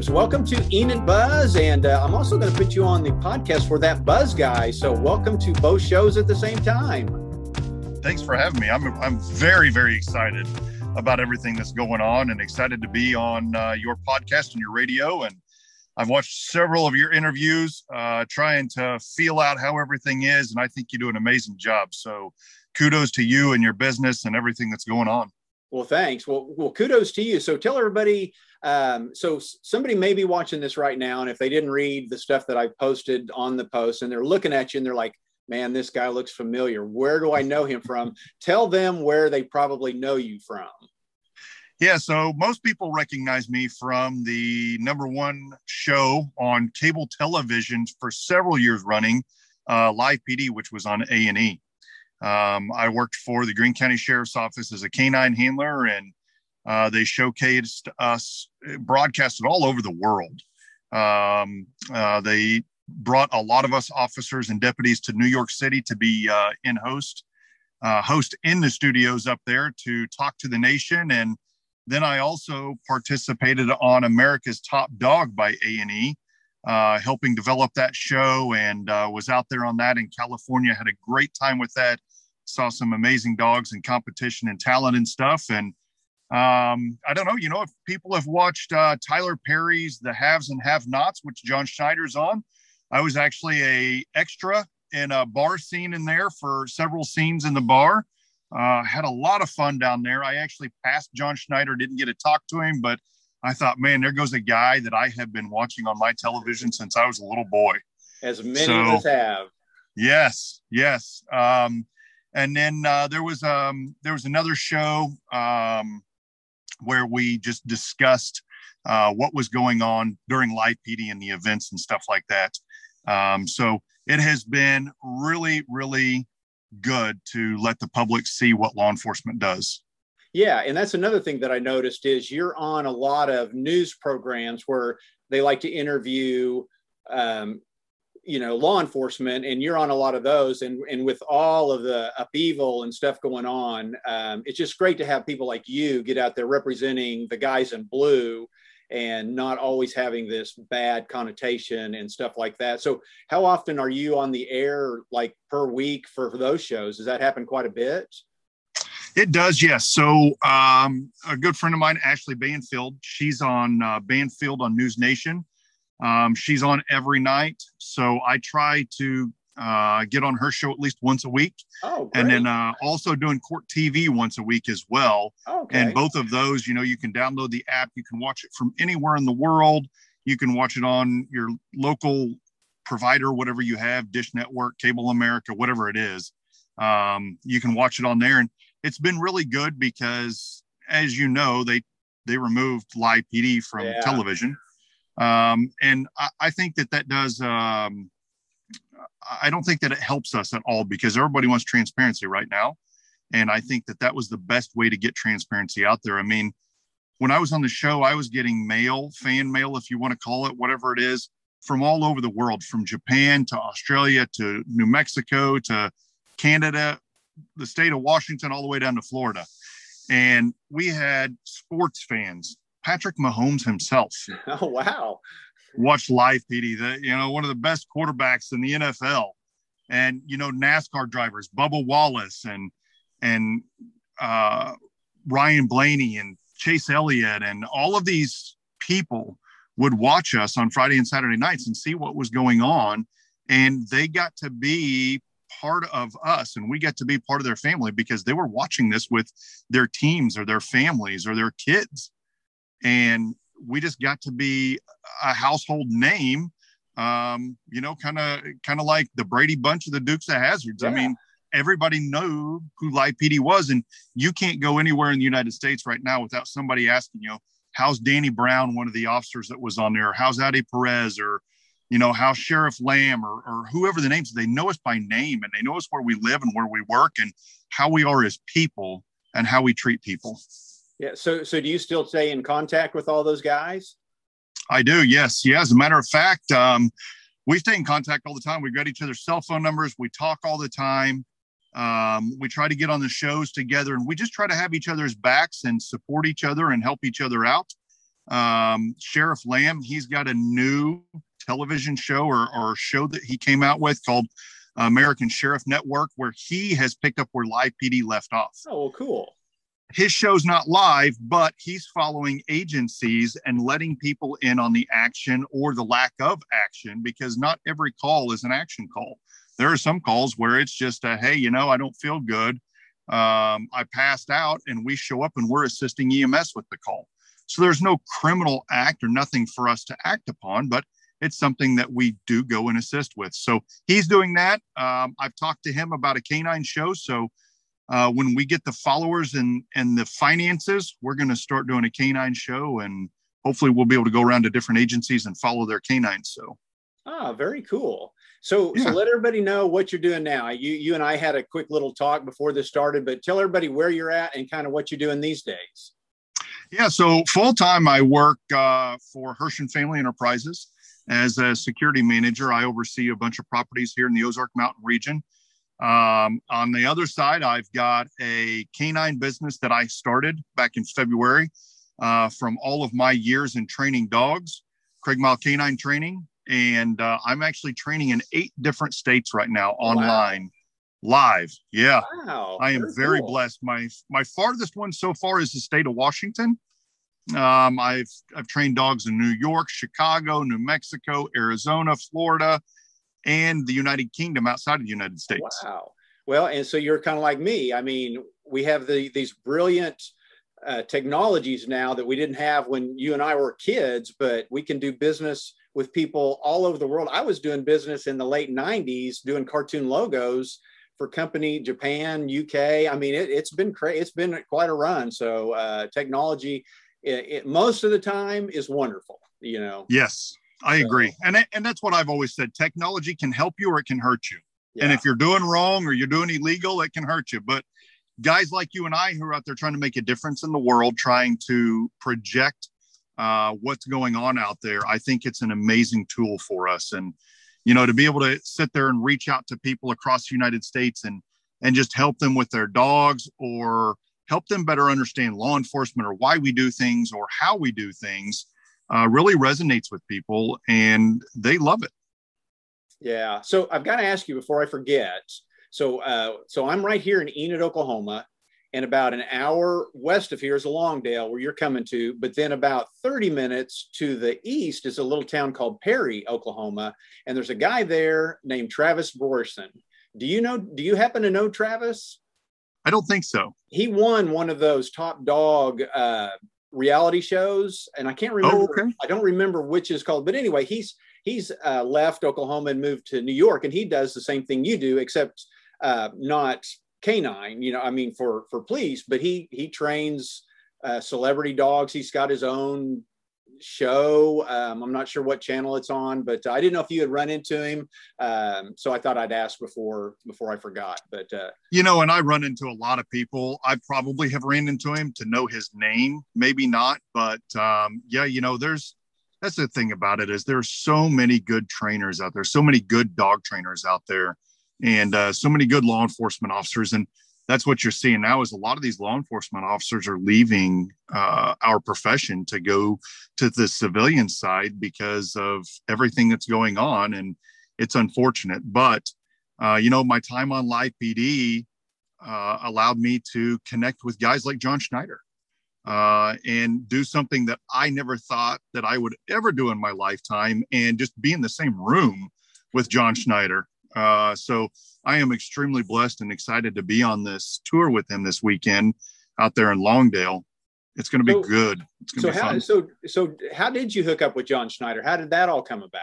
[0.00, 1.56] James, welcome to Enid Buzz.
[1.56, 4.70] And uh, I'm also going to put you on the podcast for that Buzz guy.
[4.70, 7.06] So, welcome to both shows at the same time.
[8.02, 8.70] Thanks for having me.
[8.70, 10.48] I'm, I'm very, very excited
[10.96, 14.72] about everything that's going on and excited to be on uh, your podcast and your
[14.72, 15.24] radio.
[15.24, 15.36] And
[15.98, 20.50] I've watched several of your interviews, uh, trying to feel out how everything is.
[20.50, 21.92] And I think you do an amazing job.
[21.92, 22.32] So,
[22.74, 25.30] kudos to you and your business and everything that's going on.
[25.70, 26.26] Well, thanks.
[26.26, 27.38] Well, well, kudos to you.
[27.38, 28.34] So tell everybody.
[28.62, 32.18] Um, so somebody may be watching this right now, and if they didn't read the
[32.18, 35.14] stuff that I posted on the post, and they're looking at you and they're like,
[35.48, 36.84] "Man, this guy looks familiar.
[36.84, 40.68] Where do I know him from?" tell them where they probably know you from.
[41.78, 48.10] Yeah, so most people recognize me from the number one show on cable television for
[48.10, 49.24] several years running,
[49.66, 51.60] uh, Live PD, which was on A and E.
[52.22, 56.12] Um, I worked for the Greene County Sheriff's Office as a canine handler, and
[56.66, 58.48] uh, they showcased us,
[58.80, 60.40] broadcasted all over the world.
[60.92, 65.80] Um, uh, they brought a lot of us officers and deputies to New York City
[65.82, 67.24] to be uh, in host,
[67.82, 71.10] uh, host in the studios up there to talk to the nation.
[71.10, 71.36] And
[71.86, 76.16] then I also participated on America's Top Dog by A and E.
[76.66, 80.74] Uh, helping develop that show and uh, was out there on that in California.
[80.74, 81.98] Had a great time with that
[82.50, 85.44] saw some amazing dogs and competition and talent and stuff.
[85.50, 85.72] And
[86.30, 90.50] um, I don't know, you know, if people have watched uh, Tyler Perry's The Haves
[90.50, 92.44] and Have Nots, which John Schneider's on,
[92.92, 97.54] I was actually a extra in a bar scene in there for several scenes in
[97.54, 98.04] the bar.
[98.56, 100.24] Uh, had a lot of fun down there.
[100.24, 102.98] I actually passed John Schneider, didn't get to talk to him, but
[103.42, 106.70] I thought, man, there goes a guy that I have been watching on my television
[106.72, 107.76] since I was a little boy.
[108.22, 109.46] As many so, of us have.
[109.96, 111.22] Yes, yes.
[111.32, 111.86] Um,
[112.34, 116.02] and then uh, there was um, there was another show um,
[116.80, 118.42] where we just discussed
[118.86, 122.52] uh, what was going on during live PD and the events and stuff like that.
[123.06, 126.26] Um, so it has been really, really
[126.80, 129.82] good to let the public see what law enforcement does.
[130.32, 133.94] Yeah, and that's another thing that I noticed is you're on a lot of news
[133.94, 134.98] programs where
[135.28, 136.64] they like to interview
[137.08, 137.60] um,
[138.22, 141.72] you know law enforcement and you're on a lot of those and and with all
[141.72, 145.66] of the upheaval and stuff going on um, it's just great to have people like
[145.66, 148.46] you get out there representing the guys in blue
[148.90, 152.80] and not always having this bad connotation and stuff like that.
[152.80, 156.96] So how often are you on the air like per week for, for those shows?
[156.96, 158.12] Does that happen quite a bit
[159.16, 159.86] it does, yes.
[159.86, 164.98] So, um, a good friend of mine, Ashley Banfield, she's on uh, Banfield on News
[164.98, 165.44] Nation.
[166.02, 170.78] Um, she's on every night, so I try to uh, get on her show at
[170.78, 174.70] least once a week, oh, and then uh, also doing court TV once a week
[174.70, 175.34] as well.
[175.46, 175.78] Okay.
[175.78, 178.50] And both of those, you know, you can download the app, you can watch it
[178.56, 179.86] from anywhere in the world.
[180.24, 182.34] You can watch it on your local
[182.86, 186.32] provider, whatever you have, Dish Network, Cable America, whatever it is.
[186.78, 188.48] Um, you can watch it on there, and
[188.82, 191.82] it's been really good because, as you know, they
[192.26, 194.00] they removed live PD from yeah.
[194.02, 194.56] television.
[195.18, 197.40] Um, and I, I, think that that does.
[197.40, 198.10] Um,
[199.42, 202.76] I don't think that it helps us at all because everybody wants transparency right now,
[203.32, 206.18] and I think that that was the best way to get transparency out there.
[206.18, 206.52] I mean,
[207.18, 210.12] when I was on the show, I was getting mail, fan mail, if you want
[210.12, 211.28] to call it, whatever it is,
[211.60, 215.90] from all over the world, from Japan to Australia to New Mexico to
[216.38, 216.98] Canada,
[217.56, 219.46] the state of Washington, all the way down to Florida.
[220.10, 224.14] And we had sports fans Patrick Mahomes himself.
[224.46, 225.20] Oh wow!
[225.76, 226.76] Watch live PD.
[226.76, 229.30] The you know one of the best quarterbacks in the NFL,
[229.88, 232.70] and you know NASCAR drivers, Bubba Wallace and
[233.22, 233.62] and
[234.20, 234.72] uh,
[235.28, 239.38] Ryan Blaney and Chase Elliott and all of these people
[239.76, 243.06] would watch us on Friday and Saturday nights and see what was going on,
[243.48, 245.20] and they got to be
[245.60, 248.46] part of us and we get to be part of their family because they were
[248.46, 249.30] watching this with
[249.68, 252.10] their teams or their families or their kids.
[252.82, 253.34] And
[253.66, 254.78] we just got to be
[255.22, 256.50] a household name
[256.96, 260.34] um, you know kind of kind of like the brady bunch of the dukes of
[260.34, 260.82] hazards.
[260.82, 260.90] Yeah.
[260.90, 261.16] i mean
[261.52, 263.82] everybody knew who live pd was and
[264.14, 267.38] you can't go anywhere in the united states right now without somebody asking you know,
[267.72, 270.12] how's danny brown one of the officers that was on there?
[270.12, 271.40] How's Ade perez or
[271.90, 275.42] you know how sheriff lamb or, or whoever the names they know us by name
[275.42, 277.32] and they know us where we live and where we work and
[277.70, 279.04] how we are as people
[279.34, 280.38] and how we treat people
[281.00, 281.12] yeah.
[281.14, 283.96] So, so do you still stay in contact with all those guys?
[284.70, 285.02] I do.
[285.02, 285.46] Yes.
[285.46, 285.62] Yeah.
[285.62, 286.90] As a matter of fact, um,
[287.46, 288.60] we stay in contact all the time.
[288.60, 289.94] We've got each other's cell phone numbers.
[289.98, 291.24] We talk all the time.
[291.74, 294.74] Um, we try to get on the shows together and we just try to have
[294.74, 297.72] each other's backs and support each other and help each other out.
[298.30, 301.02] Um, Sheriff Lamb, he's got a new
[301.40, 304.26] television show or, or show that he came out with called
[304.76, 308.56] American Sheriff Network, where he has picked up where Live PD left off.
[308.66, 309.36] Oh, well, cool.
[309.92, 315.44] His show's not live, but he's following agencies and letting people in on the action
[315.50, 319.18] or the lack of action because not every call is an action call.
[319.58, 322.58] There are some calls where it's just a, hey, you know, I don't feel good.
[323.08, 327.08] Um, I passed out, and we show up and we're assisting EMS with the call.
[327.46, 330.84] So there's no criminal act or nothing for us to act upon, but
[331.20, 333.34] it's something that we do go and assist with.
[333.34, 334.60] So he's doing that.
[334.76, 336.94] Um, I've talked to him about a canine show.
[336.94, 337.28] So
[337.90, 341.84] uh, when we get the followers and and the finances, we're going to start doing
[341.84, 343.10] a canine show, and
[343.44, 346.30] hopefully we'll be able to go around to different agencies and follow their canines.
[346.34, 346.56] So.
[347.06, 348.14] Ah, very cool.
[348.42, 348.84] So, yeah.
[348.84, 350.50] so let everybody know what you're doing now.
[350.50, 353.68] You, you and I had a quick little talk before this started, but tell everybody
[353.68, 355.92] where you're at and kind of what you're doing these days.
[356.70, 360.68] Yeah, so full time I work uh, for Herschend Family Enterprises
[361.10, 362.52] as a security manager.
[362.52, 365.22] I oversee a bunch of properties here in the Ozark Mountain region.
[365.82, 370.84] Um, on the other side, I've got a canine business that I started back in
[370.84, 371.50] February
[372.00, 374.62] uh, from all of my years in training dogs,
[375.06, 376.26] Craigmile Canine Training.
[376.48, 380.44] And uh, I'm actually training in eight different states right now online.
[380.44, 380.50] Wow.
[381.02, 382.02] Live, yeah.
[382.26, 383.28] Wow, I am very cool.
[383.28, 383.60] blessed.
[383.62, 386.58] My my farthest one so far is the state of Washington.
[387.36, 392.60] Um, I've I've trained dogs in New York, Chicago, New Mexico, Arizona, Florida,
[393.26, 395.62] and the United Kingdom outside of the United States.
[395.64, 395.92] Wow.
[396.26, 397.72] Well, and so you're kind of like me.
[397.72, 400.02] I mean, we have the these brilliant
[400.66, 404.62] uh, technologies now that we didn't have when you and I were kids, but we
[404.62, 407.08] can do business with people all over the world.
[407.12, 410.60] I was doing business in the late 90s doing cartoon logos
[410.98, 412.92] for company Japan, UK.
[412.92, 414.00] I mean, it, has been crazy.
[414.00, 415.10] It's been quite a run.
[415.10, 416.64] So uh, technology
[417.02, 419.86] it, it, most of the time is wonderful you know?
[419.88, 421.12] Yes i so, agree.
[421.24, 424.30] And and that's what i've always said technology can help you or it can hurt
[424.30, 424.38] you.
[424.74, 424.84] Yeah.
[424.84, 427.40] and if you're doing wrong or you're doing illegal it can hurt you.
[427.40, 427.64] But
[428.20, 430.52] guys like you and i who are out there trying to make a difference in
[430.52, 432.68] the world trying to project
[433.18, 436.92] uh, what's going on out there i think it's an amazing tool for us.
[436.92, 437.14] And
[437.64, 440.34] you know to be able to sit there and reach out to people across the
[440.34, 441.22] united states and
[441.62, 443.96] and just help them with their dogs or
[444.30, 447.92] help them better understand law enforcement or why we do things or how we do
[447.92, 448.46] things
[448.94, 451.90] uh, really resonates with people and they love it.
[453.00, 453.40] Yeah.
[453.40, 455.22] So I've got to ask you before I forget.
[455.70, 458.24] So, uh, so I'm right here in Enid, Oklahoma,
[458.72, 462.14] and about an hour west of here is Longdale, where you're coming to.
[462.14, 466.94] But then about 30 minutes to the east is a little town called Perry, Oklahoma,
[467.26, 469.70] and there's a guy there named Travis Brorsen.
[470.16, 470.58] Do you know?
[470.58, 472.19] Do you happen to know Travis?
[472.84, 473.54] I don't think so.
[473.68, 476.30] He won one of those top dog uh,
[476.72, 478.62] reality shows, and I can't remember.
[478.62, 478.92] Oh, okay.
[479.02, 483.06] I don't remember which is called, but anyway, he's he's uh, left Oklahoma and moved
[483.08, 485.46] to New York, and he does the same thing you do, except
[485.82, 486.66] uh, not
[487.02, 487.62] canine.
[487.62, 490.44] You know, I mean for for police, but he he trains
[490.82, 491.92] uh, celebrity dogs.
[491.92, 493.02] He's got his own
[493.62, 494.46] show.
[494.48, 497.10] Um, I'm not sure what channel it's on, but I didn't know if you had
[497.10, 497.88] run into him.
[498.18, 501.00] Um, so I thought I'd ask before before I forgot.
[501.10, 503.60] But uh, you know, and I run into a lot of people.
[503.64, 508.24] I probably have ran into him to know his name, maybe not, but um, yeah,
[508.24, 508.96] you know, there's
[509.40, 512.80] that's the thing about it is there's so many good trainers out there, so many
[512.80, 514.36] good dog trainers out there,
[514.82, 517.06] and uh, so many good law enforcement officers and
[517.50, 520.90] that's what you're seeing now is a lot of these law enforcement officers are leaving
[521.14, 522.98] uh, our profession to go
[523.36, 527.36] to the civilian side because of everything that's going on and
[527.78, 528.62] it's unfortunate.
[528.64, 529.10] But
[529.60, 531.66] uh, you know my time on live pd
[532.26, 535.20] uh, allowed me to connect with guys like john schneider
[535.86, 539.90] uh, and do something that i never thought that i would ever do in my
[539.90, 542.28] lifetime and just be in the same room
[542.72, 543.66] with john schneider
[543.96, 544.68] uh, so
[545.04, 548.94] I am extremely blessed and excited to be on this tour with him this weekend
[549.38, 550.44] out there in Longdale.
[550.96, 551.82] It's going to be so, good.
[552.02, 552.60] It's going to so be how, fun.
[552.60, 555.02] So, so how did you hook up with John Schneider?
[555.02, 556.02] How did that all come about?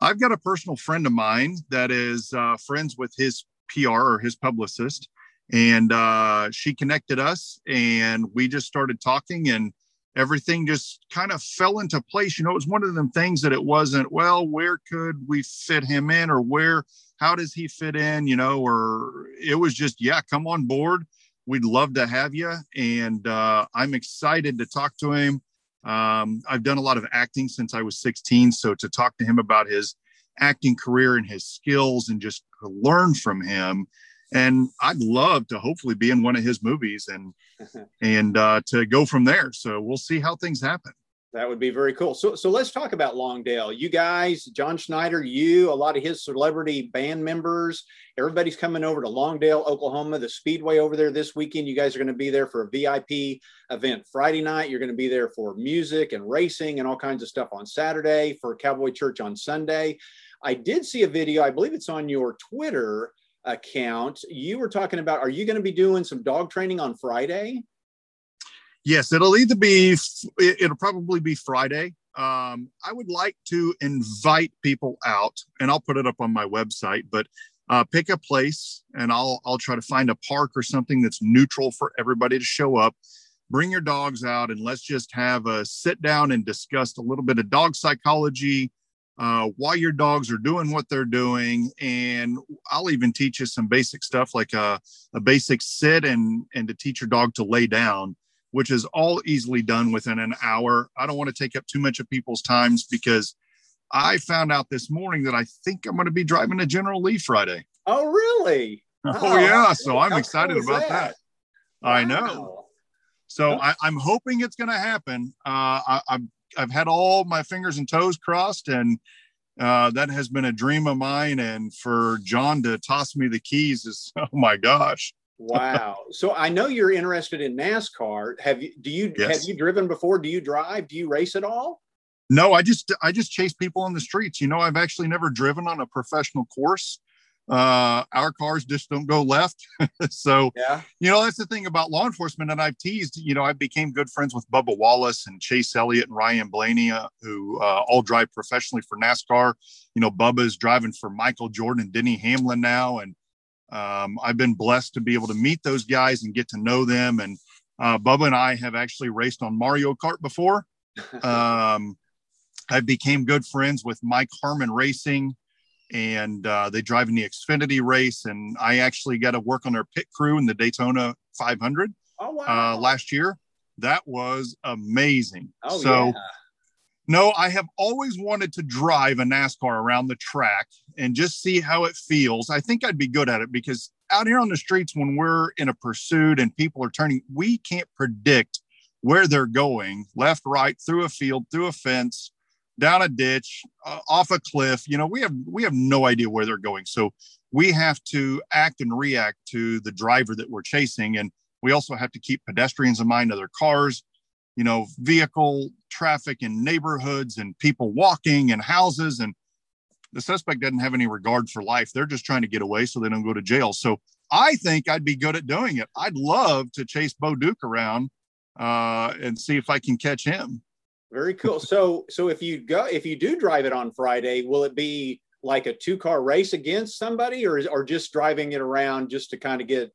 [0.00, 4.18] I've got a personal friend of mine that is uh, friends with his PR or
[4.18, 5.08] his publicist,
[5.52, 9.72] and uh, she connected us, and we just started talking, and
[10.16, 12.38] everything just kind of fell into place.
[12.38, 15.42] You know, it was one of them things that it wasn't, well, where could we
[15.42, 16.84] fit him in or where,
[17.18, 21.06] how does he fit in, you know, or it was just, yeah, come on board.
[21.46, 22.52] We'd love to have you.
[22.76, 25.42] And uh, I'm excited to talk to him.
[25.84, 28.52] Um, I've done a lot of acting since I was 16.
[28.52, 29.96] So to talk to him about his
[30.38, 33.86] acting career and his skills and just learn from him
[34.32, 37.34] and I'd love to hopefully be in one of his movies and
[38.00, 39.52] and uh, to go from there.
[39.52, 40.92] So we'll see how things happen.
[41.32, 42.14] That would be very cool.
[42.14, 43.72] So, so let's talk about Longdale.
[43.72, 47.84] You guys, John Schneider, you, a lot of his celebrity band members,
[48.18, 51.68] everybody's coming over to Longdale, Oklahoma, the Speedway over there this weekend.
[51.68, 54.70] You guys are going to be there for a VIP event Friday night.
[54.70, 57.64] You're going to be there for music and racing and all kinds of stuff on
[57.64, 59.98] Saturday for Cowboy Church on Sunday.
[60.42, 63.12] I did see a video, I believe it's on your Twitter
[63.44, 64.20] account.
[64.28, 67.62] You were talking about, are you going to be doing some dog training on Friday?
[68.84, 69.96] Yes, it'll either be,
[70.38, 71.94] it'll probably be Friday.
[72.16, 76.44] Um, I would like to invite people out, and I'll put it up on my
[76.44, 77.04] website.
[77.10, 77.26] But
[77.68, 81.20] uh, pick a place, and I'll I'll try to find a park or something that's
[81.22, 82.96] neutral for everybody to show up.
[83.48, 87.24] Bring your dogs out, and let's just have a sit down and discuss a little
[87.24, 88.72] bit of dog psychology,
[89.20, 92.38] uh, why your dogs are doing what they're doing, and
[92.70, 94.80] I'll even teach you some basic stuff like a,
[95.14, 98.16] a basic sit and and to teach your dog to lay down
[98.52, 100.90] which is all easily done within an hour.
[100.96, 103.34] I don't want to take up too much of people's times because
[103.92, 107.02] I found out this morning that I think I'm going to be driving a General
[107.02, 107.64] Lee Friday.
[107.86, 108.84] Oh, really?
[109.02, 109.72] Oh, oh yeah.
[109.72, 110.88] So I'm excited cool about that.
[110.90, 111.14] that.
[111.80, 111.90] Wow.
[111.90, 112.66] I know.
[113.28, 115.32] So I, am hoping it's going to happen.
[115.46, 116.20] Uh, I, I've,
[116.56, 118.98] I've had all my fingers and toes crossed, and
[119.58, 121.38] uh, that has been a dream of mine.
[121.38, 125.14] And for John to toss me the keys is, oh my gosh.
[125.38, 125.96] Wow.
[126.10, 128.38] So I know you're interested in NASCAR.
[128.40, 129.38] Have you do you yes.
[129.38, 130.18] have you driven before?
[130.18, 130.86] Do you drive?
[130.86, 131.80] Do you race at all?
[132.28, 134.40] No, I just I just chase people on the streets.
[134.40, 137.00] You know, I've actually never driven on a professional course.
[137.50, 139.66] Uh, our cars just don't go left.
[140.10, 140.82] so, yeah.
[141.00, 142.48] you know, that's the thing about law enforcement.
[142.50, 146.06] And I've teased, you know, I became good friends with Bubba Wallace and Chase Elliott
[146.06, 149.54] and Ryan Blaney, uh, who uh, all drive professionally for NASCAR.
[149.96, 153.00] You know, Bubba is driving for Michael Jordan and Denny Hamlin now.
[153.00, 153.16] And
[153.72, 156.84] um, I've been blessed to be able to meet those guys and get to know
[156.84, 157.18] them.
[157.18, 157.36] And
[157.80, 160.64] uh, Bubba and I have actually raced on Mario Kart before.
[161.22, 161.96] Um,
[162.70, 165.34] I became good friends with Mike Harmon Racing,
[165.92, 168.24] and uh, they drive in the Xfinity race.
[168.24, 172.30] And I actually got to work on their pit crew in the Daytona 500 oh,
[172.32, 172.44] wow.
[172.74, 173.36] uh, last year.
[173.78, 175.52] That was amazing.
[175.64, 176.12] Oh, so, yeah.
[177.08, 181.60] No, I have always wanted to drive a NASCAR around the track and just see
[181.60, 182.50] how it feels.
[182.50, 185.50] I think I'd be good at it because out here on the streets, when we're
[185.56, 188.60] in a pursuit and people are turning, we can't predict
[189.00, 192.32] where they're going left, right, through a field, through a fence,
[192.80, 194.88] down a ditch, uh, off a cliff.
[194.88, 196.86] You know, we have we have no idea where they're going.
[196.86, 197.10] So
[197.52, 201.30] we have to act and react to the driver that we're chasing, and
[201.62, 204.02] we also have to keep pedestrians in mind, other cars,
[204.56, 209.20] you know, vehicle traffic in neighborhoods and people walking and houses.
[209.20, 209.34] And
[210.12, 211.92] the suspect doesn't have any regard for life.
[211.92, 213.72] They're just trying to get away so they don't go to jail.
[213.72, 214.00] So
[214.32, 215.88] I think I'd be good at doing it.
[215.96, 218.10] I'd love to chase Bo Duke around
[218.58, 220.62] uh, and see if I can catch him.
[221.12, 221.58] Very cool.
[221.58, 225.20] So, so if you go, if you do drive it on Friday, will it be
[225.42, 229.36] like a two car race against somebody, or or just driving it around just to
[229.36, 229.92] kind of get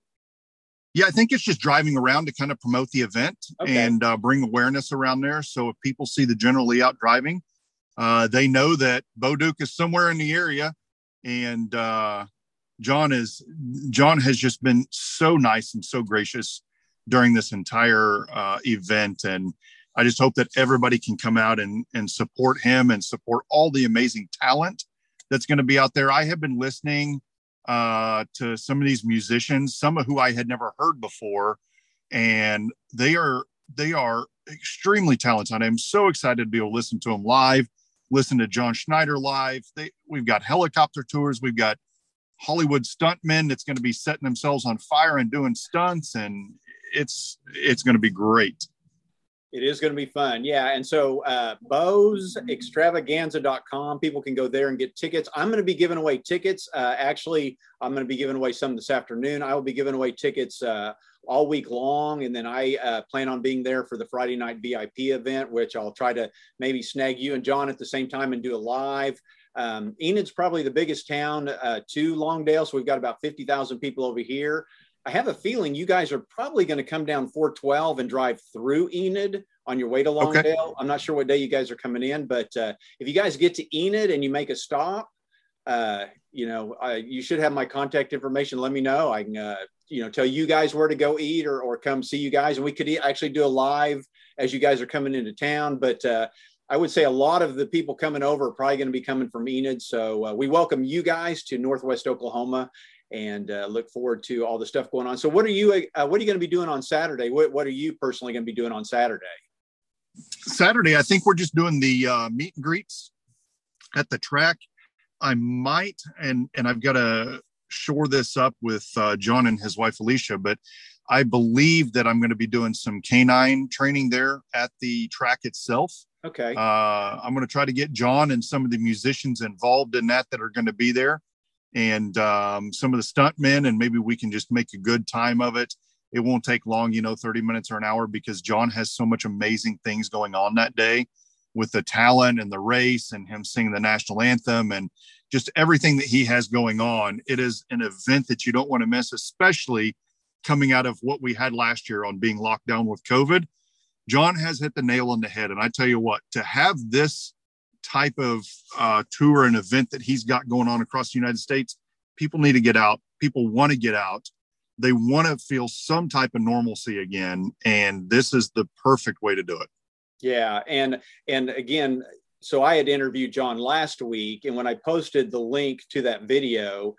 [0.95, 3.79] yeah, I think it's just driving around to kind of promote the event okay.
[3.79, 5.43] and uh, bring awareness around there.
[5.43, 7.43] So if people see the General Lee out driving,
[7.97, 10.73] uh, they know that Bo Duke is somewhere in the area.
[11.25, 12.27] And uh,
[12.79, 13.43] John is
[13.89, 16.61] John has just been so nice and so gracious
[17.09, 19.25] during this entire uh, event.
[19.25, 19.53] And
[19.97, 23.71] I just hope that everybody can come out and, and support him and support all
[23.71, 24.83] the amazing talent
[25.29, 26.11] that's going to be out there.
[26.11, 27.21] I have been listening
[27.67, 31.57] uh, to some of these musicians, some of who I had never heard before,
[32.11, 35.61] and they are they are extremely talented.
[35.61, 37.67] I'm so excited to be able to listen to them live,
[38.11, 39.63] listen to John Schneider live.
[39.75, 41.77] They, we've got helicopter tours, we've got
[42.37, 46.53] Hollywood stuntmen that's going to be setting themselves on fire and doing stunts, and
[46.93, 48.67] it's it's going to be great.
[49.51, 50.43] It is going to be fun.
[50.43, 50.73] Yeah.
[50.73, 55.29] And so uh, bowsextravaganza.com, people can go there and get tickets.
[55.33, 56.67] I'm going to be giving away tickets.
[56.73, 59.41] Uh, actually, I'm going to be giving away some this afternoon.
[59.41, 60.91] I will be giving away tickets uh,
[61.27, 62.23] all week long.
[62.23, 65.75] And then I uh, plan on being there for the Friday night VIP event, which
[65.75, 68.57] I'll try to maybe snag you and John at the same time and do a
[68.57, 69.19] live.
[69.55, 72.65] Um, Enid's probably the biggest town uh, to Longdale.
[72.65, 74.67] So we've got about 50,000 people over here.
[75.05, 78.39] I have a feeling you guys are probably going to come down 412 and drive
[78.51, 80.43] through Enid on your way to Longdale.
[80.43, 80.73] Okay.
[80.79, 83.37] I'm not sure what day you guys are coming in, but uh, if you guys
[83.37, 85.09] get to Enid and you make a stop,
[85.67, 88.59] uh, you know, you should have my contact information.
[88.59, 89.11] Let me know.
[89.11, 89.55] I can, uh,
[89.87, 92.57] you know, tell you guys where to go eat or, or come see you guys.
[92.57, 94.05] And we could actually do a live
[94.37, 95.77] as you guys are coming into town.
[95.77, 96.27] But uh,
[96.67, 99.01] I would say a lot of the people coming over are probably going to be
[99.01, 99.81] coming from Enid.
[99.81, 102.71] So uh, we welcome you guys to Northwest Oklahoma
[103.15, 105.17] and uh, look forward to all the stuff going on.
[105.17, 107.29] So, what are you uh, what are you going to be doing on Saturday?
[107.29, 109.25] What, what are you personally going to be doing on Saturday?
[110.41, 113.11] Saturday, I think we're just doing the uh, meet and greets
[113.95, 114.57] at the track.
[115.21, 119.77] I might, and and I've got to shore this up with uh, John and his
[119.77, 120.59] wife Alicia, but
[121.09, 125.39] I believe that I'm going to be doing some canine training there at the track
[125.43, 125.93] itself.
[126.25, 126.53] Okay.
[126.55, 130.07] Uh, I'm going to try to get John and some of the musicians involved in
[130.07, 131.21] that that are going to be there,
[131.75, 135.41] and um, some of the stuntmen, and maybe we can just make a good time
[135.41, 135.75] of it.
[136.13, 139.05] It won't take long, you know, 30 minutes or an hour, because John has so
[139.05, 141.07] much amazing things going on that day
[141.53, 144.89] with the talent and the race and him singing the national anthem and
[145.31, 147.19] just everything that he has going on.
[147.27, 149.95] It is an event that you don't want to miss, especially
[150.45, 153.45] coming out of what we had last year on being locked down with COVID.
[154.07, 155.51] John has hit the nail on the head.
[155.51, 157.33] And I tell you what, to have this
[157.85, 158.45] type of
[158.77, 161.77] uh, tour and event that he's got going on across the United States,
[162.17, 162.99] people need to get out.
[163.19, 164.27] People want to get out.
[164.77, 167.51] They want to feel some type of normalcy again.
[167.63, 169.69] And this is the perfect way to do it.
[170.21, 170.61] Yeah.
[170.67, 172.03] And, and again,
[172.41, 176.23] so I had interviewed John last week, and when I posted the link to that
[176.23, 176.95] video,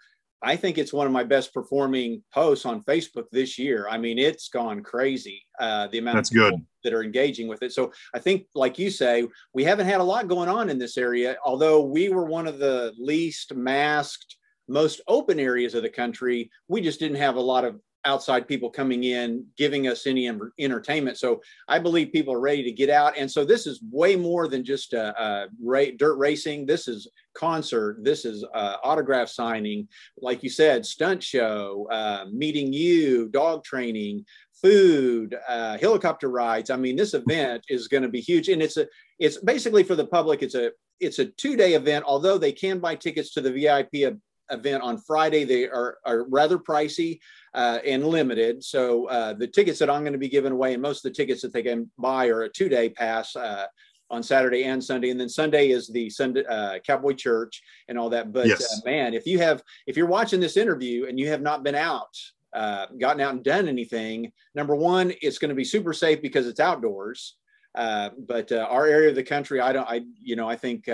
[0.47, 3.88] I think it's one of my best performing posts on Facebook this year.
[3.91, 5.45] I mean, it's gone crazy.
[5.59, 6.67] Uh, the amount That's of people good.
[6.85, 7.73] that are engaging with it.
[7.73, 10.97] So I think, like you say, we haven't had a lot going on in this
[10.97, 11.37] area.
[11.45, 14.37] Although we were one of the least masked,
[14.69, 18.70] most open areas of the country, we just didn't have a lot of outside people
[18.70, 21.18] coming in giving us any entertainment.
[21.18, 23.18] So i believe people are ready to get out.
[23.18, 26.64] And so this is way more than just a, a ra- dirt racing.
[26.64, 27.99] This is concert.
[28.02, 29.88] This is uh, autograph signing.
[30.19, 34.25] Like you said stunt show uh, meeting you dog training
[34.62, 36.71] food uh, helicopter rides.
[36.71, 38.49] I mean this event is going to be huge.
[38.49, 38.86] And it's a
[39.19, 42.78] it's basically for the public it's a it's a two day event although they can
[42.78, 44.16] buy tickets to the vip
[44.50, 45.45] event on Friday.
[45.45, 47.21] They are, are rather pricey
[47.54, 48.63] uh, and limited.
[48.63, 51.17] So uh, the tickets that I'm going to be giving away, and most of the
[51.17, 53.35] tickets that they can buy are a two day pass.
[53.37, 53.67] Uh,
[54.09, 58.09] on Saturday and Sunday, and then Sunday is the Sunday uh, Cowboy Church and all
[58.11, 58.32] that.
[58.32, 58.63] But yes.
[58.63, 61.75] Uh, man, if you have, if you're watching this interview and you have not been
[61.75, 62.17] out,
[62.52, 66.47] uh, gotten out and done anything, number one, it's going to be super safe because
[66.47, 67.35] it's outdoors.
[67.75, 70.89] but our area of the country, I don't, I, you know, I think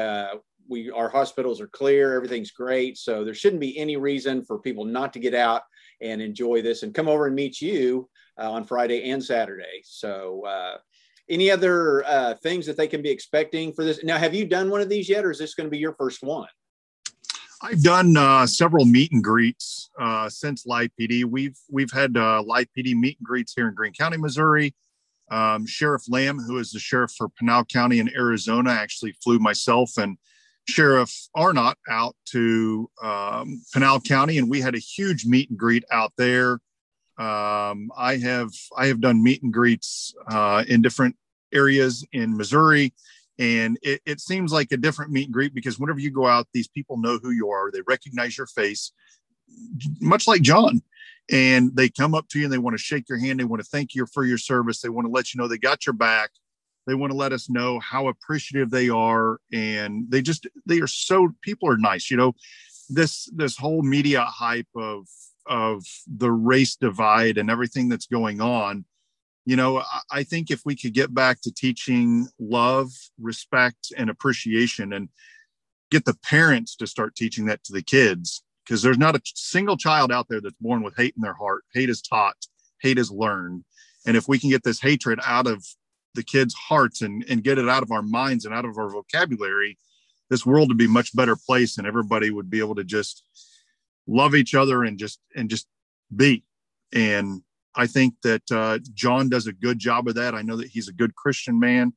[0.73, 4.85] we our hospitals are clear everything's great so there shouldn't be any reason for people
[4.85, 5.63] not to get out
[6.01, 8.09] and enjoy this and come over and meet you
[8.41, 10.79] uh, on friday and saturday so uh,
[11.29, 14.71] any other uh, things that they can be expecting for this now have you done
[14.71, 16.49] one of these yet or is this going to be your first one
[17.65, 21.25] I've done uh, several meet and greets uh, since Live PD.
[21.25, 24.75] We've we've had uh, Live PD meet and greets here in Greene County, Missouri.
[25.31, 29.97] Um, sheriff Lamb, who is the sheriff for Pinal County in Arizona, actually flew myself
[29.97, 30.19] and
[30.69, 35.85] Sheriff Arnott out to um, Pinal County, and we had a huge meet and greet
[35.91, 36.61] out there.
[37.19, 41.17] Um, I have I have done meet and greets uh, in different
[41.53, 42.95] areas in Missouri,
[43.39, 46.49] and it, it, seems like a different meet and greet because whenever you go out,
[46.55, 47.71] these people know who you are.
[47.71, 48.93] They recognize your face,
[50.01, 50.81] much like John,
[51.31, 53.41] and they come up to you and they want to shake your hand.
[53.41, 54.81] They want to thank you for your service.
[54.81, 56.31] They want to let you know they got your back
[56.87, 60.87] they want to let us know how appreciative they are and they just they are
[60.87, 62.35] so people are nice you know?
[62.89, 65.07] This this whole media hype of
[65.47, 68.85] of the race divide and everything that's going on
[69.45, 74.93] you know i think if we could get back to teaching love respect and appreciation
[74.93, 75.09] and
[75.91, 79.77] get the parents to start teaching that to the kids because there's not a single
[79.77, 81.65] child out there that's born with hate in their heart.
[81.75, 82.37] Hate is taught.
[82.81, 83.65] Hate is learned.
[84.07, 85.65] And if we can get this hatred out of
[86.15, 88.91] the kids' hearts and, and get it out of our minds and out of our
[88.91, 89.79] vocabulary,
[90.31, 93.25] this world would be much better place and everybody would be able to just
[94.07, 95.67] love each other and just and just
[96.15, 96.45] be.
[96.93, 97.43] And
[97.75, 100.35] I think that uh, John does a good job of that.
[100.35, 101.95] I know that he's a good Christian man,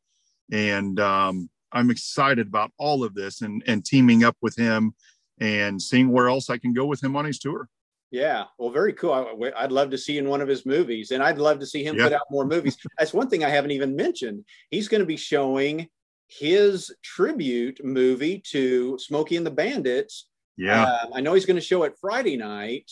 [0.52, 4.94] and um, I'm excited about all of this and and teaming up with him
[5.40, 7.68] and seeing where else I can go with him on his tour.
[8.16, 9.12] Yeah, well, very cool.
[9.12, 11.84] I, would love to see in one of his movies, and I'd love to see
[11.84, 12.06] him yeah.
[12.06, 12.78] put out more movies.
[12.98, 14.46] That's one thing I haven't even mentioned.
[14.70, 15.90] He's going to be showing
[16.28, 20.30] his tribute movie to Smokey and the Bandits.
[20.56, 22.90] Yeah, uh, I know he's going to show it Friday night.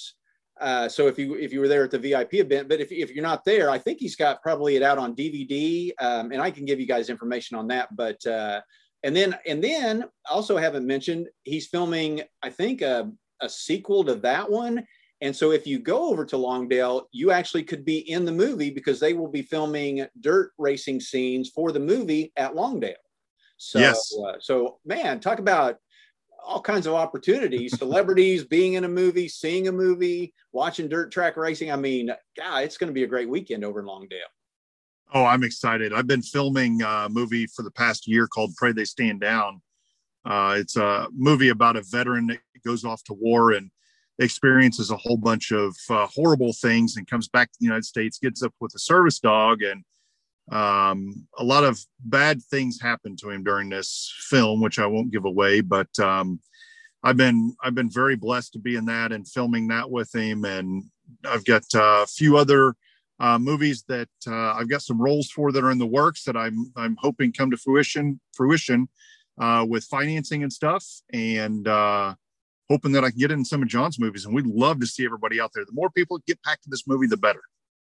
[0.60, 3.10] Uh, so if you if you were there at the VIP event, but if if
[3.12, 6.52] you're not there, I think he's got probably it out on DVD, um, and I
[6.52, 7.96] can give you guys information on that.
[7.96, 8.60] But uh,
[9.04, 13.10] and then and then also haven't mentioned he's filming, I think a,
[13.42, 14.86] a sequel to that one
[15.24, 18.70] and so if you go over to Longdale, you actually could be in the movie
[18.70, 22.96] because they will be filming dirt racing scenes for the movie at Longdale.
[23.56, 24.14] So, yes.
[24.14, 25.78] Uh, so man, talk about
[26.44, 31.38] all kinds of opportunities, celebrities being in a movie, seeing a movie, watching dirt track
[31.38, 31.72] racing.
[31.72, 34.20] I mean, God, it's going to be a great weekend over in Longdale.
[35.14, 35.94] Oh, I'm excited.
[35.94, 39.62] I've been filming a movie for the past year called Pray They Stand Down.
[40.26, 43.72] Uh, it's a movie about a veteran that goes off to war and
[44.20, 48.20] experiences a whole bunch of uh, horrible things and comes back to the United States,
[48.20, 49.84] gets up with a service dog, and
[50.52, 55.12] um, a lot of bad things happen to him during this film, which I won't
[55.12, 55.62] give away.
[55.62, 56.40] But um,
[57.04, 60.46] I've been I've been very blessed to be in that and filming that with him,
[60.46, 60.84] and
[61.26, 62.76] I've got uh, a few other
[63.20, 66.38] uh, movies that uh, I've got some roles for that are in the works that
[66.38, 68.88] I'm I'm hoping come to fruition fruition
[69.40, 72.16] uh, with financing and stuff, and uh,
[72.70, 74.26] hoping that I can get in some of John's movies.
[74.26, 75.66] And we'd love to see everybody out there.
[75.66, 77.42] The more people get packed to this movie, the better.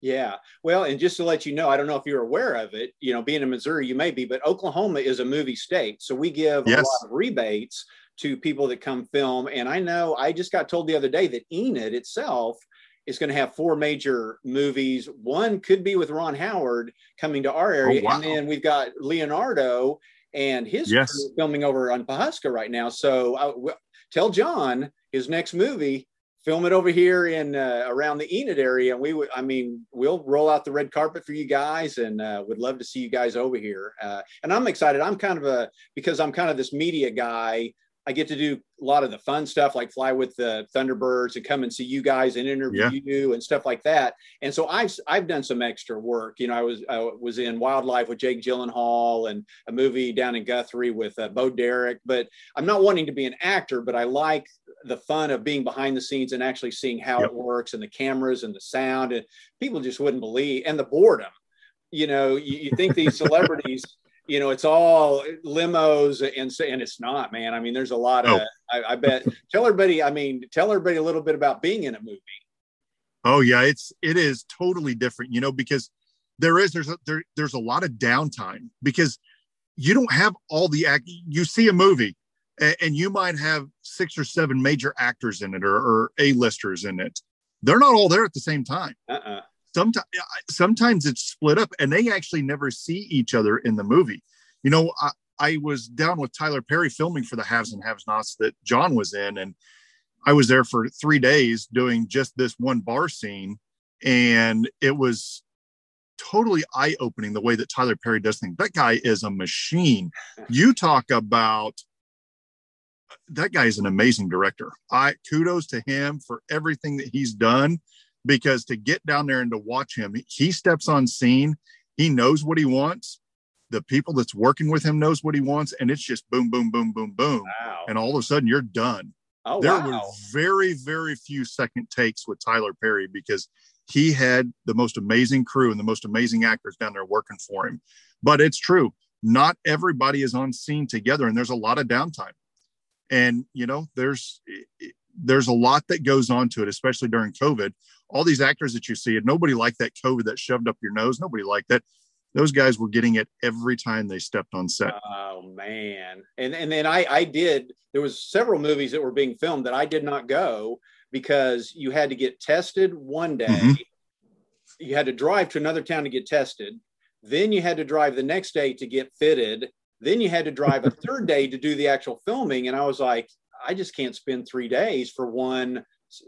[0.02, 0.36] Yeah.
[0.64, 2.92] Well, and just to let you know, I don't know if you're aware of it,
[3.00, 6.02] you know, being in Missouri, you may be, but Oklahoma is a movie state.
[6.02, 6.80] So we give yes.
[6.80, 7.86] a lot of rebates
[8.18, 9.48] to people that come film.
[9.52, 12.58] And I know I just got told the other day that Enid itself
[13.06, 15.08] is going to have four major movies.
[15.22, 18.02] One could be with Ron Howard coming to our oh, area.
[18.02, 18.16] Oh, wow.
[18.16, 20.00] And then we've got Leonardo
[20.34, 21.18] and his yes.
[21.38, 22.90] filming over on Pawhuska right now.
[22.90, 23.76] So uh, I, w-
[24.13, 26.08] tell John his next movie
[26.45, 28.93] film it over here in uh, around the Enid area.
[28.93, 32.21] And we would, I mean, we'll roll out the red carpet for you guys and
[32.21, 33.93] uh, would love to see you guys over here.
[34.02, 35.02] Uh, and I'm excited.
[35.02, 37.73] I'm kind of a, because I'm kind of this media guy,
[38.06, 41.36] I get to do a lot of the fun stuff like fly with the Thunderbirds
[41.36, 42.89] and come and see you guys and interview yeah.
[42.92, 44.16] you and stuff like that.
[44.42, 46.39] And so I've I've done some extra work.
[46.39, 50.36] You know, I was I was in Wildlife with Jake Gyllenhaal and a movie down
[50.36, 52.00] in Guthrie with uh, Bo Derek.
[52.06, 54.48] But I'm not wanting to be an actor, but I like
[54.86, 57.30] the fun of being behind the scenes and actually seeing how yep.
[57.30, 59.13] it works and the cameras and the sound.
[59.13, 59.26] And
[59.62, 61.32] people just wouldn't believe and the boredom.
[61.92, 63.84] You know, you, you think these celebrities
[64.28, 67.54] you know, it's all limos and and it's not, man.
[67.54, 68.42] I mean, there's a lot of.
[68.42, 68.46] Oh.
[68.72, 69.26] I, I, bet.
[69.52, 70.02] tell everybody.
[70.02, 72.22] I mean, tell everybody a little bit about being in a movie.
[73.26, 75.90] Oh yeah, it's it is totally different, you know, because
[76.40, 79.20] there is there's a, there there's a lot of downtime because
[79.76, 81.04] you don't have all the act.
[81.06, 82.16] You see a movie,
[82.60, 86.86] and, and you might have six or seven major actors in it or, or a-listers
[86.86, 87.20] in it.
[87.62, 88.96] They're not all there at the same time.
[89.08, 89.42] Uh-uh
[89.74, 90.06] sometimes
[90.50, 94.24] sometimes it's split up and they actually never see each other in the movie.
[94.64, 98.06] You know I, I was down with tyler perry filming for the haves and haves
[98.08, 99.56] nots that john was in and
[100.26, 103.58] i was there for three days doing just this one bar scene
[104.04, 105.44] and it was
[106.18, 108.56] totally eye-opening the way that tyler perry does things.
[108.58, 110.12] That guy is a machine.
[110.50, 111.82] You talk about
[113.30, 114.72] that guy is an amazing director.
[114.92, 117.80] I kudos to him for everything that he's done
[118.26, 121.56] because to get down there and to watch him, he steps on scene,
[121.98, 123.20] he knows what he wants.
[123.70, 126.70] The people that's working with him knows what he wants, and it's just boom, boom,
[126.70, 127.86] boom, boom, boom, wow.
[127.88, 129.14] and all of a sudden you're done.
[129.46, 129.88] Oh, there wow.
[129.90, 130.00] were
[130.32, 133.50] very, very few second takes with Tyler Perry because
[133.90, 137.68] he had the most amazing crew and the most amazing actors down there working for
[137.68, 137.82] him.
[138.22, 142.34] But it's true, not everybody is on scene together, and there's a lot of downtime.
[143.10, 144.42] And you know, there's
[145.22, 147.74] there's a lot that goes on to it, especially during COVID
[148.13, 150.93] all these actors that you see, and nobody liked that COVID that shoved up your
[150.93, 151.19] nose.
[151.19, 151.84] Nobody liked that.
[152.36, 154.93] Those guys were getting it every time they stepped on set.
[155.06, 156.23] Oh man!
[156.38, 157.73] And and then I I did.
[157.91, 160.80] There was several movies that were being filmed that I did not go
[161.12, 163.45] because you had to get tested one day.
[163.45, 163.73] Mm-hmm.
[164.80, 166.80] You had to drive to another town to get tested.
[167.21, 169.69] Then you had to drive the next day to get fitted.
[170.02, 172.67] Then you had to drive a third day to do the actual filming.
[172.67, 173.30] And I was like,
[173.65, 175.86] I just can't spend three days for one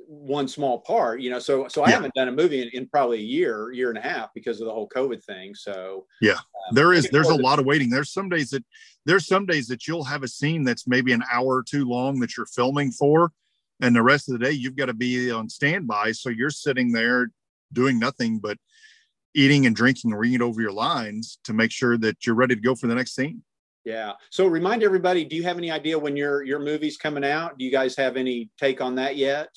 [0.07, 1.39] one small part, you know.
[1.39, 1.95] So so I yeah.
[1.95, 4.67] haven't done a movie in, in, probably a year, year and a half because of
[4.67, 5.55] the whole COVID thing.
[5.55, 7.89] So yeah, um, there is there's a lot of waiting.
[7.89, 8.63] There's some days that
[9.05, 12.19] there's some days that you'll have a scene that's maybe an hour or two long
[12.19, 13.31] that you're filming for,
[13.81, 16.11] and the rest of the day you've got to be on standby.
[16.13, 17.29] So you're sitting there
[17.73, 18.57] doing nothing but
[19.33, 22.61] eating and drinking and reading over your lines to make sure that you're ready to
[22.61, 23.43] go for the next scene.
[23.85, 24.13] Yeah.
[24.31, 27.57] So remind everybody, do you have any idea when your your movie's coming out?
[27.59, 29.49] Do you guys have any take on that yet?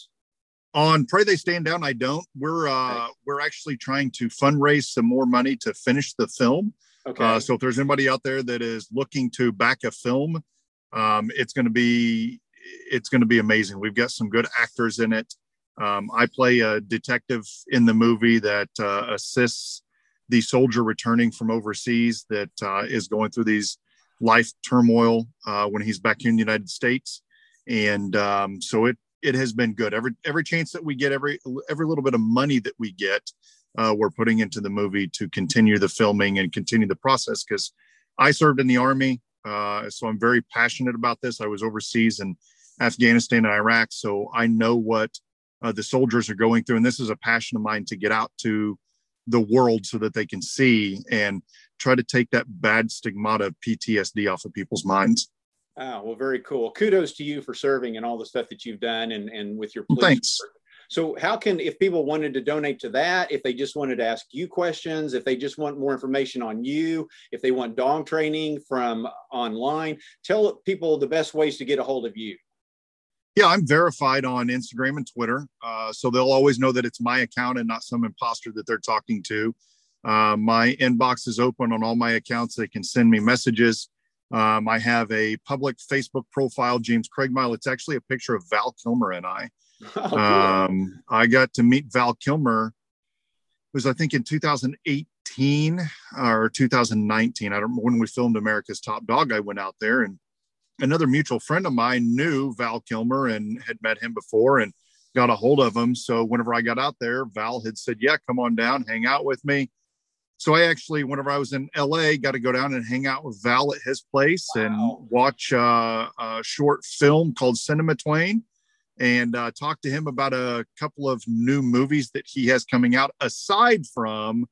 [0.78, 2.24] On Pray They Stand Down, I don't.
[2.38, 6.72] We're uh, we're actually trying to fundraise some more money to finish the film.
[7.04, 7.24] Okay.
[7.24, 10.40] Uh, so if there's anybody out there that is looking to back a film,
[10.92, 12.40] um, it's going to be
[12.92, 13.80] it's going to be amazing.
[13.80, 15.34] We've got some good actors in it.
[15.82, 19.82] Um, I play a detective in the movie that uh, assists
[20.28, 23.78] the soldier returning from overseas that uh, is going through these
[24.20, 27.20] life turmoil uh, when he's back here in the United States.
[27.66, 29.94] And um, so it it has been good.
[29.94, 33.30] Every every chance that we get, every every little bit of money that we get,
[33.76, 37.44] uh, we're putting into the movie to continue the filming and continue the process.
[37.44, 37.72] Because
[38.18, 41.40] I served in the army, uh, so I'm very passionate about this.
[41.40, 42.36] I was overseas in
[42.80, 45.10] Afghanistan and Iraq, so I know what
[45.62, 48.12] uh, the soldiers are going through, and this is a passion of mine to get
[48.12, 48.78] out to
[49.26, 51.42] the world so that they can see and
[51.78, 55.30] try to take that bad stigmata of PTSD off of people's minds.
[55.80, 56.72] Oh, well, very cool.
[56.72, 59.74] Kudos to you for serving and all the stuff that you've done and, and with
[59.74, 60.38] your police Thanks.
[60.42, 60.50] Work.
[60.90, 64.06] So, how can, if people wanted to donate to that, if they just wanted to
[64.06, 68.06] ask you questions, if they just want more information on you, if they want dog
[68.06, 72.36] training from online, tell people the best ways to get a hold of you.
[73.36, 75.46] Yeah, I'm verified on Instagram and Twitter.
[75.62, 78.78] Uh, so they'll always know that it's my account and not some imposter that they're
[78.78, 79.54] talking to.
[80.04, 82.56] Uh, my inbox is open on all my accounts.
[82.56, 83.90] They can send me messages.
[84.30, 87.54] Um, I have a public Facebook profile, James Craigmile.
[87.54, 89.50] It's actually a picture of Val Kilmer and I.
[89.94, 90.18] Oh, cool.
[90.18, 92.74] um, I got to meet Val Kilmer.
[93.72, 95.80] It was I think in 2018
[96.18, 97.52] or 2019.
[97.52, 99.32] I don't know when we filmed America's Top Dog.
[99.32, 100.18] I went out there, and
[100.80, 104.72] another mutual friend of mine knew Val Kilmer and had met him before and
[105.14, 105.94] got a hold of him.
[105.94, 109.24] So whenever I got out there, Val had said, "Yeah, come on down, hang out
[109.24, 109.70] with me."
[110.38, 113.24] So I actually, whenever I was in LA, got to go down and hang out
[113.24, 114.62] with Val at his place wow.
[114.62, 118.44] and watch uh, a short film called Citizen Twain
[119.00, 122.94] and uh, talk to him about a couple of new movies that he has coming
[122.94, 124.46] out aside from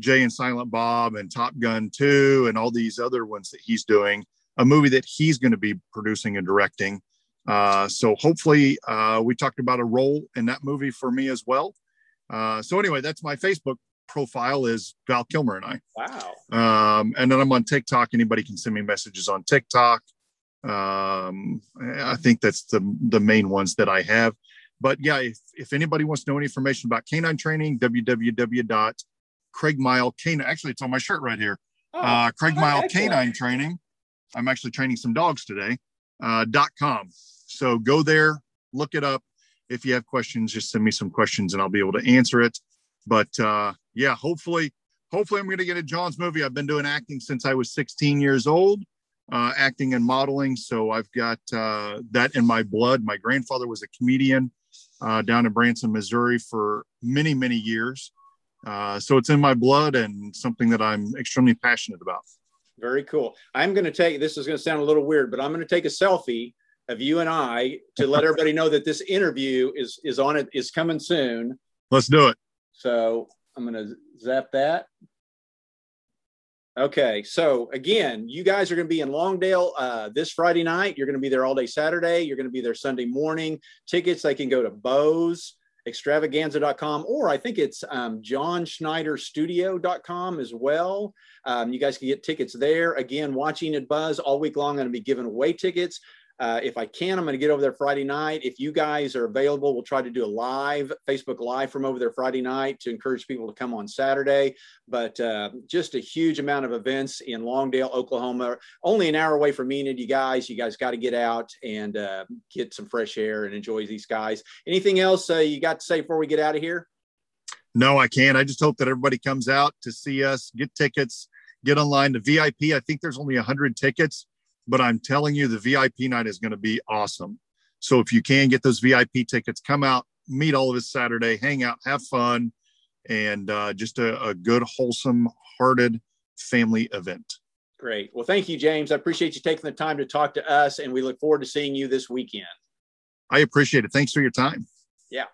[0.00, 3.84] Jay and Silent Bob and Top Gun 2 and all these other ones that he's
[3.84, 4.24] doing,
[4.56, 7.00] a movie that he's going to be producing and directing.
[7.46, 11.44] Uh, so hopefully, uh, we talked about a role in that movie for me as
[11.46, 11.74] well.
[12.30, 13.76] Uh, so anyway, that's my Facebook
[14.10, 15.80] profile is Val Kilmer and I.
[15.96, 16.34] Wow.
[16.60, 18.08] Um, and then I'm on TikTok.
[18.12, 20.02] Anybody can send me messages on TikTok.
[20.62, 21.62] Um,
[22.14, 24.34] I think that's the the main ones that I have.
[24.80, 30.46] But yeah, if, if anybody wants to know any information about canine training, www.craigmile canine.
[30.46, 31.58] Actually, it's on my shirt right here.
[31.94, 33.78] Oh, uh, Craigmile Canine Training.
[34.36, 35.78] I'm actually training some dogs today.
[36.22, 37.08] Uh, dot com.
[37.46, 38.40] So go there,
[38.72, 39.22] look it up.
[39.68, 42.40] If you have questions, just send me some questions and I'll be able to answer
[42.40, 42.58] it.
[43.06, 44.72] But uh, yeah, hopefully,
[45.12, 46.44] hopefully I'm going to get a John's movie.
[46.44, 48.82] I've been doing acting since I was 16 years old
[49.32, 50.56] uh, acting and modeling.
[50.56, 53.04] So I've got uh, that in my blood.
[53.04, 54.50] My grandfather was a comedian
[55.00, 58.12] uh, down in Branson, Missouri for many, many years.
[58.66, 62.22] Uh, so it's in my blood and something that I'm extremely passionate about.
[62.78, 63.34] Very cool.
[63.54, 65.66] I'm going to take this is going to sound a little weird, but I'm going
[65.66, 66.54] to take a selfie
[66.88, 70.48] of you and I to let everybody know that this interview is is on it
[70.52, 71.58] is coming soon.
[71.90, 72.36] Let's do it.
[72.72, 74.86] So I'm going to zap that.
[76.78, 80.96] Okay, so again, you guys are going to be in Longdale uh, this Friday night.
[80.96, 82.22] You're going to be there all day Saturday.
[82.22, 83.58] You're going to be there Sunday morning.
[83.86, 91.12] Tickets, they can go to Bose extravaganza.com or I think it's um, johnschneiderstudio.com as well.
[91.44, 92.92] Um, you guys can get tickets there.
[92.94, 94.70] Again, watching at Buzz all week long.
[94.70, 96.00] I'm going to be giving away tickets.
[96.40, 98.40] Uh, if I can, I'm going to get over there Friday night.
[98.42, 101.98] If you guys are available, we'll try to do a live Facebook Live from over
[101.98, 104.54] there Friday night to encourage people to come on Saturday.
[104.88, 108.56] But uh, just a huge amount of events in Longdale, Oklahoma.
[108.82, 110.48] Only an hour away from me and you guys.
[110.48, 114.06] You guys got to get out and uh, get some fresh air and enjoy these
[114.06, 114.42] guys.
[114.66, 116.88] Anything else uh, you got to say before we get out of here?
[117.74, 118.38] No, I can't.
[118.38, 121.28] I just hope that everybody comes out to see us, get tickets,
[121.66, 122.12] get online.
[122.12, 124.26] The VIP, I think there's only 100 tickets
[124.66, 127.38] but I'm telling you, the VIP night is going to be awesome.
[127.78, 131.36] So if you can get those VIP tickets, come out, meet all of us Saturday,
[131.36, 132.52] hang out, have fun,
[133.08, 136.00] and uh, just a, a good, wholesome hearted
[136.38, 137.34] family event.
[137.78, 138.10] Great.
[138.12, 138.92] Well, thank you, James.
[138.92, 141.46] I appreciate you taking the time to talk to us, and we look forward to
[141.46, 142.44] seeing you this weekend.
[143.30, 143.92] I appreciate it.
[143.92, 144.66] Thanks for your time.
[145.10, 145.24] Yeah.